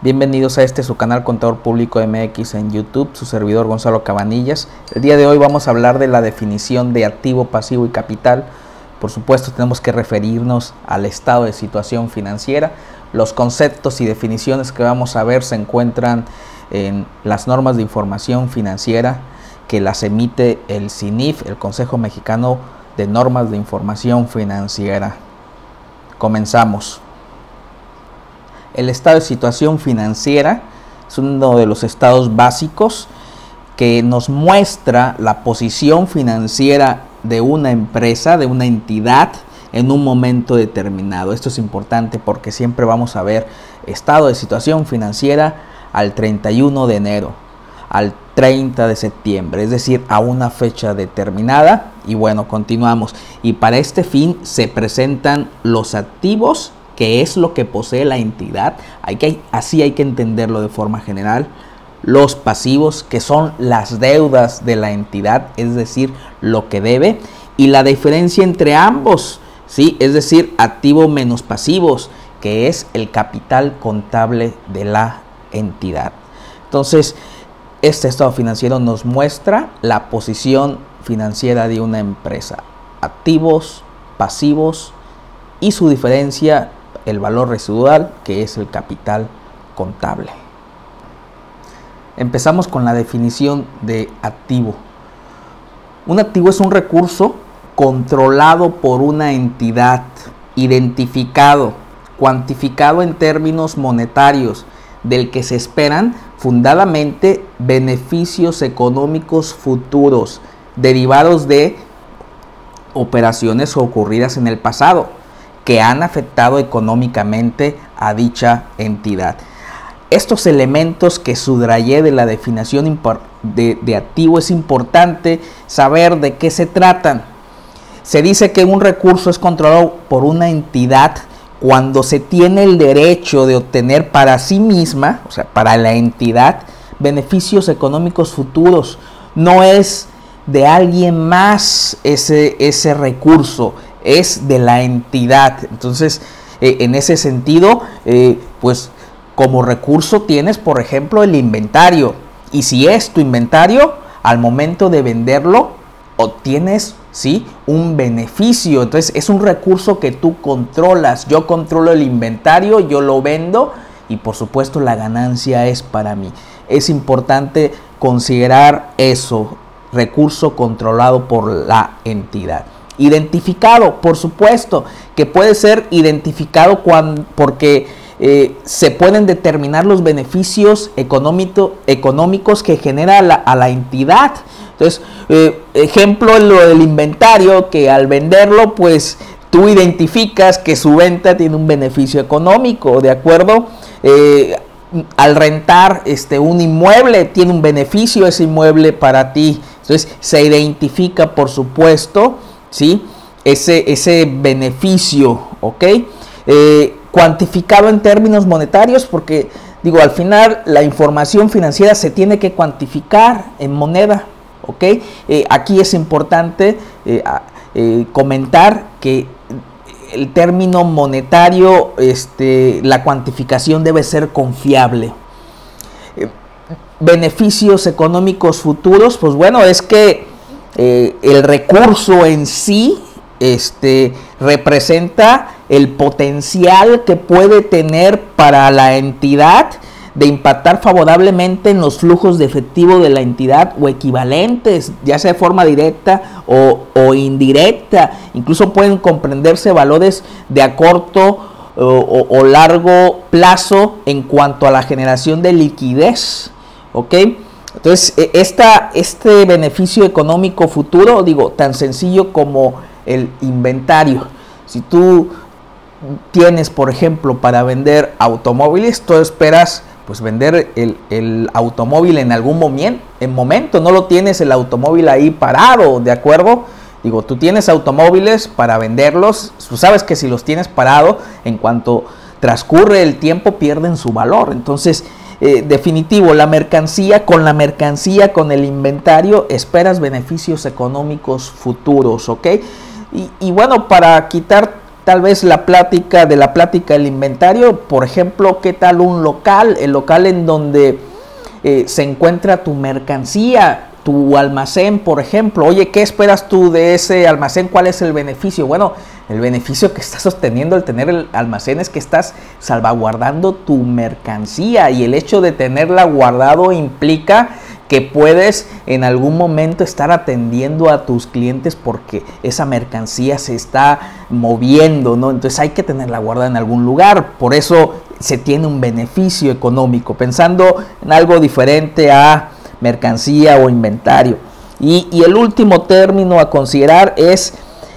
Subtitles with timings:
[0.00, 4.68] Bienvenidos a este su canal Contador Público MX en YouTube, su servidor Gonzalo Cabanillas.
[4.94, 8.44] El día de hoy vamos a hablar de la definición de activo, pasivo y capital.
[9.00, 12.70] Por supuesto tenemos que referirnos al estado de situación financiera.
[13.12, 16.26] Los conceptos y definiciones que vamos a ver se encuentran
[16.70, 19.18] en las normas de información financiera
[19.66, 22.58] que las emite el CINIF, el Consejo Mexicano
[22.96, 25.16] de Normas de Información Financiera.
[26.18, 27.00] Comenzamos.
[28.78, 30.62] El estado de situación financiera
[31.08, 33.08] es uno de los estados básicos
[33.76, 39.30] que nos muestra la posición financiera de una empresa, de una entidad
[39.72, 41.32] en un momento determinado.
[41.32, 43.48] Esto es importante porque siempre vamos a ver
[43.88, 45.56] estado de situación financiera
[45.92, 47.32] al 31 de enero,
[47.88, 51.90] al 30 de septiembre, es decir, a una fecha determinada.
[52.06, 53.12] Y bueno, continuamos.
[53.42, 58.74] Y para este fin se presentan los activos qué es lo que posee la entidad,
[59.20, 61.46] que, así hay que entenderlo de forma general.
[62.02, 67.20] Los pasivos, que son las deudas de la entidad, es decir, lo que debe,
[67.56, 69.96] y la diferencia entre ambos, ¿sí?
[70.00, 75.20] es decir, activos menos pasivos, que es el capital contable de la
[75.52, 76.12] entidad.
[76.64, 77.14] Entonces,
[77.80, 82.64] este estado financiero nos muestra la posición financiera de una empresa,
[83.00, 83.84] activos,
[84.16, 84.92] pasivos
[85.60, 86.72] y su diferencia
[87.10, 89.28] el valor residual, que es el capital
[89.74, 90.30] contable.
[92.16, 94.74] Empezamos con la definición de activo.
[96.06, 97.36] Un activo es un recurso
[97.74, 100.02] controlado por una entidad,
[100.56, 101.74] identificado,
[102.18, 104.66] cuantificado en términos monetarios,
[105.04, 110.40] del que se esperan fundadamente beneficios económicos futuros
[110.74, 111.76] derivados de
[112.94, 115.17] operaciones ocurridas en el pasado
[115.68, 119.36] que han afectado económicamente a dicha entidad.
[120.08, 122.98] Estos elementos que subrayé de la definición
[123.42, 127.22] de, activo es importante saber de qué se tratan.
[128.02, 131.16] Se dice que un recurso es controlado por una entidad
[131.60, 136.60] cuando se tiene el derecho de obtener para sí misma, o sea, para la entidad,
[136.98, 138.98] beneficios económicos futuros.
[139.34, 140.06] No es
[140.46, 143.74] de alguien más ese, ese recurso,
[144.08, 145.58] es de la entidad.
[145.70, 146.22] Entonces,
[146.60, 148.90] eh, en ese sentido, eh, pues
[149.34, 152.14] como recurso tienes, por ejemplo, el inventario.
[152.50, 153.92] Y si es tu inventario,
[154.22, 155.72] al momento de venderlo,
[156.16, 157.46] obtienes ¿sí?
[157.66, 158.82] un beneficio.
[158.82, 161.28] Entonces, es un recurso que tú controlas.
[161.28, 163.74] Yo controlo el inventario, yo lo vendo
[164.08, 166.32] y por supuesto la ganancia es para mí.
[166.66, 169.56] Es importante considerar eso,
[169.92, 172.64] recurso controlado por la entidad.
[172.98, 177.86] Identificado, por supuesto, que puede ser identificado cuando, porque
[178.20, 184.32] eh, se pueden determinar los beneficios económicos que genera a la entidad.
[184.72, 189.18] Entonces, eh, ejemplo, lo del inventario, que al venderlo, pues
[189.50, 193.66] tú identificas que su venta tiene un beneficio económico, ¿de acuerdo?
[194.02, 194.56] Eh,
[195.16, 199.60] al rentar este, un inmueble, tiene un beneficio ese inmueble para ti.
[199.82, 202.36] Entonces, se identifica, por supuesto,
[202.70, 203.04] ¿sí?
[203.44, 205.84] Ese, ese beneficio, ¿ok?
[206.46, 209.50] Eh, cuantificado en términos monetarios, porque
[209.82, 214.26] digo, al final la información financiera se tiene que cuantificar en moneda,
[214.66, 214.84] ¿ok?
[215.28, 219.26] Eh, aquí es importante eh, comentar que
[220.12, 225.12] el término monetario, este, la cuantificación debe ser confiable.
[227.00, 230.27] beneficios económicos futuros, pues bueno, es que
[230.80, 232.96] eh, el recurso en sí
[233.40, 239.70] este, representa el potencial que puede tener para la entidad
[240.14, 245.32] de impactar favorablemente en los flujos de efectivo de la entidad o equivalentes, ya sea
[245.32, 248.12] de forma directa o, indirecta.
[248.34, 251.38] Incluso pueden comprenderse valores de a corto
[251.76, 256.52] o, largo plazo en cuanto a la generación de liquidez.
[256.92, 257.14] ¿Ok?
[257.78, 262.74] Entonces, e, esta, este beneficio económico futuro, digo, tan sencillo como
[263.06, 264.26] el inventario.
[264.66, 265.28] Si tú
[266.32, 273.04] tienes, por ejemplo, para vender automóviles, tú esperas pues vender el, automóvil en algún momento,
[273.20, 276.64] en momento, no lo tienes el automóvil ahí parado, ¿de acuerdo?
[277.02, 282.06] Digo, tú tienes automóviles para venderlos, tú sabes que si los tienes parado, en cuanto
[282.40, 284.50] transcurre el tiempo pierden su valor.
[284.52, 285.04] Entonces,
[285.40, 292.46] eh, definitivo, la mercancía, con la mercancía, con el inventario, esperas beneficios económicos futuros, ¿ok?
[293.40, 294.74] Y, bueno, para quitar
[295.04, 299.76] tal vez la plática de la plática del inventario, por ejemplo, ¿qué tal un local?
[299.80, 300.98] El local en donde
[301.62, 305.66] eh, se encuentra tu mercancía, tu almacén, por ejemplo.
[305.66, 307.68] Oye, ¿qué esperas tú de ese almacén?
[307.68, 308.66] ¿Cuál es el beneficio?
[308.66, 308.94] Bueno,
[309.28, 314.90] el beneficio que está sosteniendo el tener el almacén es que estás salvaguardando tu mercancía
[314.90, 317.50] y el hecho de tenerla guardado implica
[317.86, 323.98] que puedes en algún momento estar atendiendo a tus clientes porque esa mercancía se está
[324.30, 325.30] moviendo, ¿no?
[325.30, 327.32] Entonces hay que tenerla guardada en algún lugar.
[327.38, 334.38] Por eso se tiene un beneficio económico, pensando en algo diferente a mercancía o inventario.
[334.80, 337.54] Y, el último término a considerar es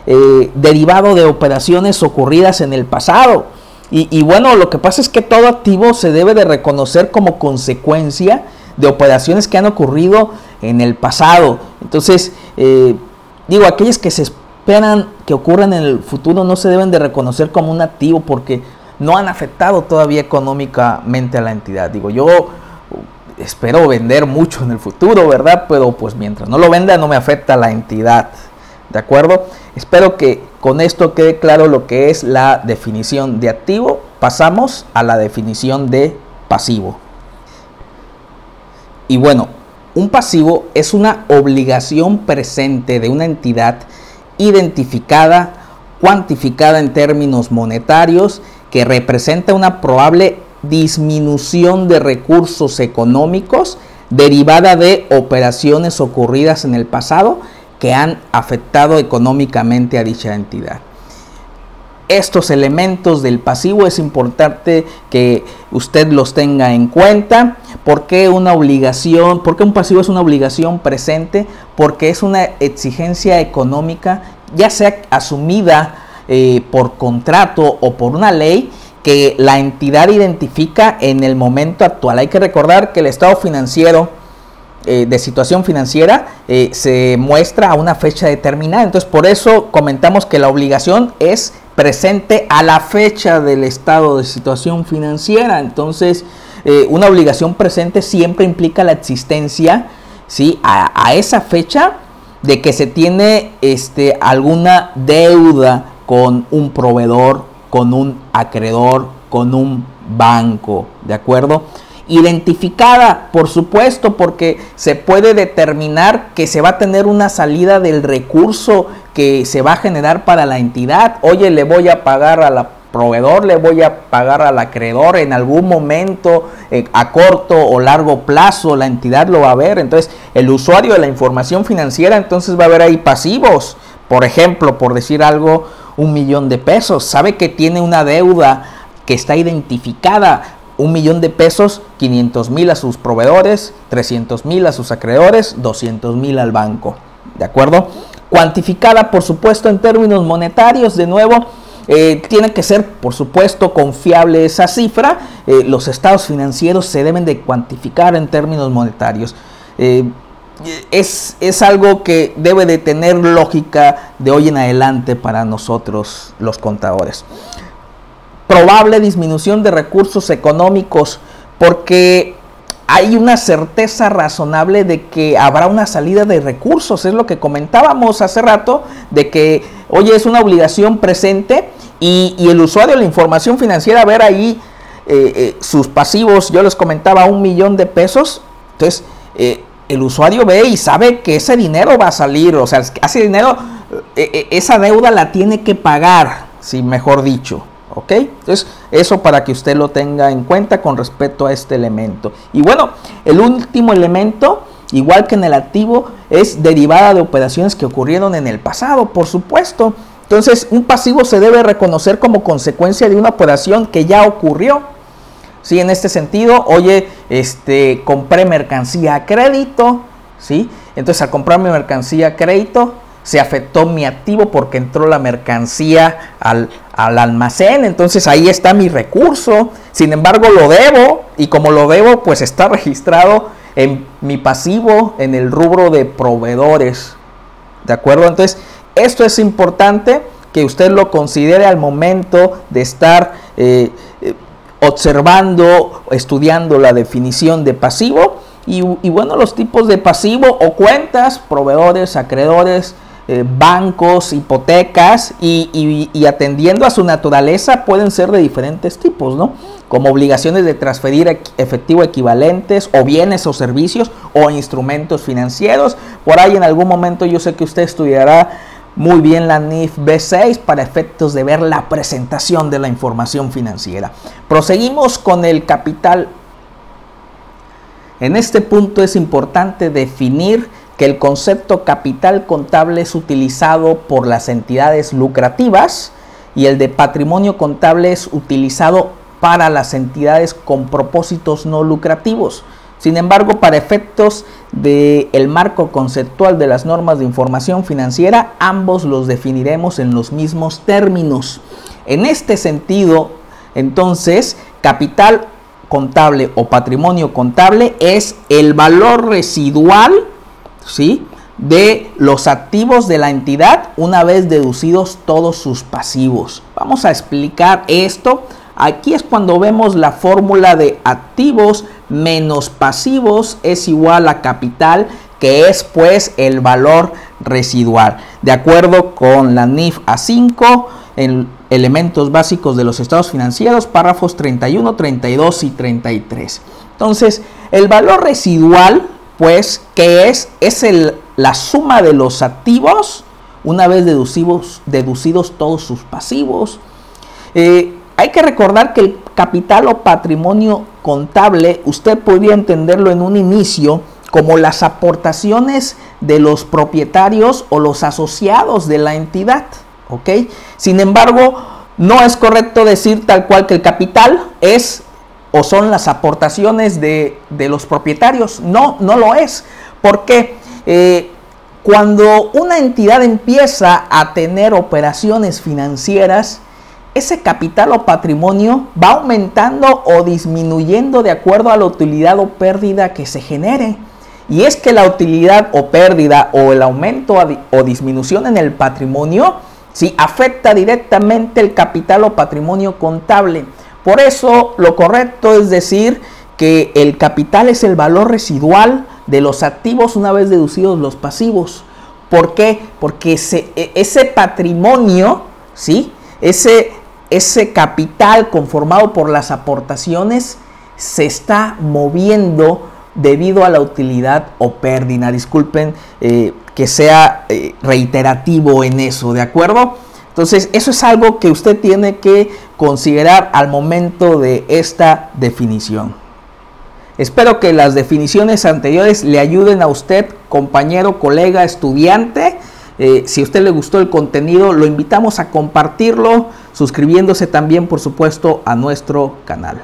[0.07, 3.45] eh, derivado de operaciones ocurridas en el pasado.
[3.91, 7.37] Y, y bueno, lo que pasa es que todo activo se debe de reconocer como
[7.37, 8.45] consecuencia
[8.77, 10.31] de operaciones que han ocurrido
[10.61, 11.59] en el pasado.
[11.81, 12.95] Entonces, eh,
[13.47, 17.51] digo, aquellas que se esperan que ocurran en el futuro no se deben de reconocer
[17.51, 18.61] como un activo porque
[18.99, 21.89] no han afectado todavía económicamente a la entidad.
[21.89, 22.49] Digo, yo
[23.41, 25.65] espero vender mucho en el futuro, ¿verdad?
[25.67, 28.29] Pero pues mientras no lo venda no me afecta la entidad.
[28.89, 29.45] ¿De acuerdo?
[29.75, 34.01] Espero que con esto quede claro lo que es la definición de activo.
[34.19, 36.17] Pasamos a la definición de
[36.47, 36.99] pasivo.
[39.07, 39.47] Y bueno,
[39.95, 43.79] un pasivo es una obligación presente de una entidad
[44.37, 45.53] identificada,
[45.99, 53.77] cuantificada en términos monetarios, que representa una probable disminución de recursos económicos
[54.09, 57.39] derivada de operaciones ocurridas en el pasado
[57.79, 60.81] que han afectado económicamente a dicha entidad
[62.17, 67.57] estos elementos del pasivo es importante que usted los tenga en cuenta.
[67.85, 69.43] porque una obligación?
[69.43, 71.47] porque un pasivo es una obligación presente?
[71.77, 74.23] Porque es una exigencia económica,
[74.55, 75.95] ya sea asumida
[76.27, 78.69] eh, por contrato o por una ley
[79.03, 82.19] que la entidad identifica en el momento actual.
[82.19, 84.09] Hay que recordar que el estado financiero
[84.85, 88.81] eh, de situación financiera eh, se muestra a una fecha determinada.
[88.81, 94.23] Entonces, por eso comentamos que la obligación es presente a la fecha del estado de
[94.23, 95.59] situación financiera.
[95.59, 96.25] Entonces,
[96.65, 99.87] eh, una obligación presente siempre implica la existencia,
[100.25, 100.59] ¿sí?
[100.63, 101.97] A, esa fecha
[102.41, 109.83] de que se tiene este, alguna deuda con un proveedor, con un acreedor, con un
[110.15, 111.63] banco, ¿de acuerdo?
[112.07, 118.03] identificada, por supuesto, porque se puede determinar que se va a tener una salida del
[118.03, 121.19] recurso que se va a generar para la entidad.
[121.21, 125.31] Oye, le voy a pagar a la proveedor, le voy a pagar al acreedor en
[125.33, 129.79] algún momento eh, a corto o largo plazo, la entidad lo va a ver.
[129.79, 133.77] Entonces, el usuario de la información financiera entonces va a ver ahí pasivos.
[134.09, 135.67] Por ejemplo, por decir algo,
[135.97, 137.03] un millón de pesos.
[137.03, 138.63] Sabe que tiene una deuda
[139.05, 144.71] que está identificada un millón de pesos, 500 mil a sus proveedores, 300 mil a
[144.71, 146.95] sus acreedores, 200 mil al banco.
[147.37, 147.87] ¿De acuerdo?
[148.29, 151.45] Cuantificada, por supuesto, en términos monetarios, de nuevo,
[151.87, 155.19] eh, tiene que ser, por supuesto, confiable esa cifra.
[155.45, 159.35] Eh, los estados financieros se deben de cuantificar en términos monetarios.
[159.77, 160.05] Eh,
[160.91, 166.57] es, es, algo que debe de tener lógica de hoy en adelante para nosotros los
[166.57, 167.25] contadores
[168.51, 171.21] probable disminución de recursos económicos
[171.57, 172.35] porque
[172.85, 177.05] hay una certeza razonable de que habrá una salida de recursos.
[177.05, 181.69] Es lo que comentábamos hace rato, de que, oye, es una obligación presente
[182.01, 184.59] y, el usuario la información financiera, ver ahí
[185.05, 188.41] eh, eh, sus pasivos, yo les comentaba, un millón de pesos.
[188.73, 192.79] Entonces, eh, el usuario ve y sabe que ese dinero va a salir, o sea,
[192.79, 193.57] ese dinero,
[194.15, 197.63] esa deuda la tiene que pagar, si mejor dicho.
[197.93, 198.11] ¿Ok?
[198.11, 202.31] Entonces, eso para que usted lo tenga en cuenta con respecto a este elemento.
[202.53, 202.91] Y bueno,
[203.25, 208.47] el último elemento, igual que en el activo, es derivada de operaciones que ocurrieron en
[208.47, 209.93] el pasado, por supuesto.
[210.23, 214.83] Entonces, un pasivo se debe reconocer como consecuencia de una operación que ya ocurrió.
[215.61, 220.01] Sí, en este sentido, oye, este, compré mercancía a crédito,
[220.39, 220.69] ¿sí?
[220.95, 226.35] Entonces, al comprar mi mercancía a crédito, se afectó mi activo porque entró la mercancía
[226.39, 232.23] al, almacén, entonces ahí está mi recurso, sin embargo lo debo y como lo debo
[232.23, 237.15] pues está registrado en mi pasivo en el rubro de proveedores,
[237.85, 238.27] ¿de acuerdo?
[238.27, 238.59] Entonces
[238.95, 243.91] esto es importante que usted lo considere al momento de estar eh,
[244.21, 244.33] eh,
[244.81, 251.39] observando, estudiando la definición de pasivo y, y bueno, los tipos de pasivo o cuentas,
[251.39, 252.95] proveedores, acreedores,
[253.27, 259.53] eh, bancos, hipotecas y, atendiendo a su naturaleza pueden ser de diferentes tipos, ¿no?
[259.87, 265.95] Como obligaciones de transferir efectivo equivalentes o bienes o servicios o instrumentos financieros.
[266.25, 268.59] Por ahí en algún momento yo sé que usted estudiará
[268.95, 274.11] muy bien la NIF B6 para efectos de ver la presentación de la información financiera.
[274.47, 276.27] Proseguimos con el capital.
[278.19, 284.49] En este punto es importante definir que el concepto capital contable es utilizado por las
[284.49, 286.11] entidades lucrativas
[286.53, 292.63] y el de patrimonio contable es utilizado para las entidades con propósitos no lucrativos.
[293.01, 299.25] Sin embargo, para efectos del marco conceptual de las normas de información financiera, ambos los
[299.25, 301.61] definiremos en los mismos términos.
[302.05, 303.31] En este sentido,
[303.73, 305.47] entonces, capital
[305.89, 310.13] contable o patrimonio contable es el valor residual
[310.85, 311.25] ¿sí?
[311.57, 316.61] de los activos de la entidad una vez deducidos todos sus pasivos.
[316.75, 318.43] Vamos a explicar esto.
[318.75, 325.07] Aquí es cuando vemos la fórmula de activos menos pasivos es igual a capital,
[325.39, 328.17] que es pues el valor residual.
[328.41, 330.85] De acuerdo con la NIF A5,
[331.17, 336.61] en elementos básicos de los estados financieros, párrafos 31, 32 y 33.
[336.93, 339.07] Entonces, el valor residual
[339.41, 340.49] pues, ¿qué es?
[340.59, 343.23] Es el, la suma de los activos
[343.63, 346.79] una vez deducidos, todos sus pasivos.
[347.55, 347.97] Eh,
[348.31, 354.57] que recordar que el capital o patrimonio contable, usted podría entenderlo en un inicio como
[354.57, 359.65] las aportaciones de los propietarios o los asociados de la entidad.
[360.09, 360.29] ¿ok?
[360.77, 361.55] Sin embargo,
[361.97, 365.03] no es correcto decir tal cual que el capital es
[365.51, 368.61] o son las aportaciones de, los propietarios.
[368.61, 369.65] No, no lo es.
[370.01, 371.29] Porque eh,
[371.83, 376.61] cuando una entidad empieza a tener operaciones financieras,
[377.13, 383.13] ese capital o patrimonio va aumentando o disminuyendo de acuerdo a la utilidad o pérdida
[383.13, 383.97] que se genere.
[384.47, 387.35] Y es que la utilidad o pérdida o el aumento
[387.71, 389.55] o disminución en el patrimonio
[389.93, 393.65] si afecta directamente el capital o patrimonio contable.
[394.03, 396.21] Por eso lo correcto es decir
[396.57, 401.83] que el capital es el valor residual de los activos una vez deducidos los pasivos.
[402.29, 402.79] ¿Por qué?
[402.99, 406.11] Porque e, ese, patrimonio, ¿sí?
[406.39, 406.91] Ese,
[407.31, 410.57] ese capital conformado por las aportaciones
[410.97, 415.31] se está moviendo debido a la utilidad o pérdida.
[415.31, 419.97] Disculpen eh, que sea eh, reiterativo en eso, ¿de acuerdo?
[420.29, 426.15] Entonces, eso es algo que usted tiene que considerar al momento de esta definición.
[427.17, 432.57] Espero que las definiciones anteriores le ayuden a usted, compañero, colega, estudiante.
[432.97, 437.99] Eh, si a usted le gustó el contenido, lo invitamos a compartirlo, suscribiéndose también, por
[437.99, 439.81] supuesto, a nuestro canal.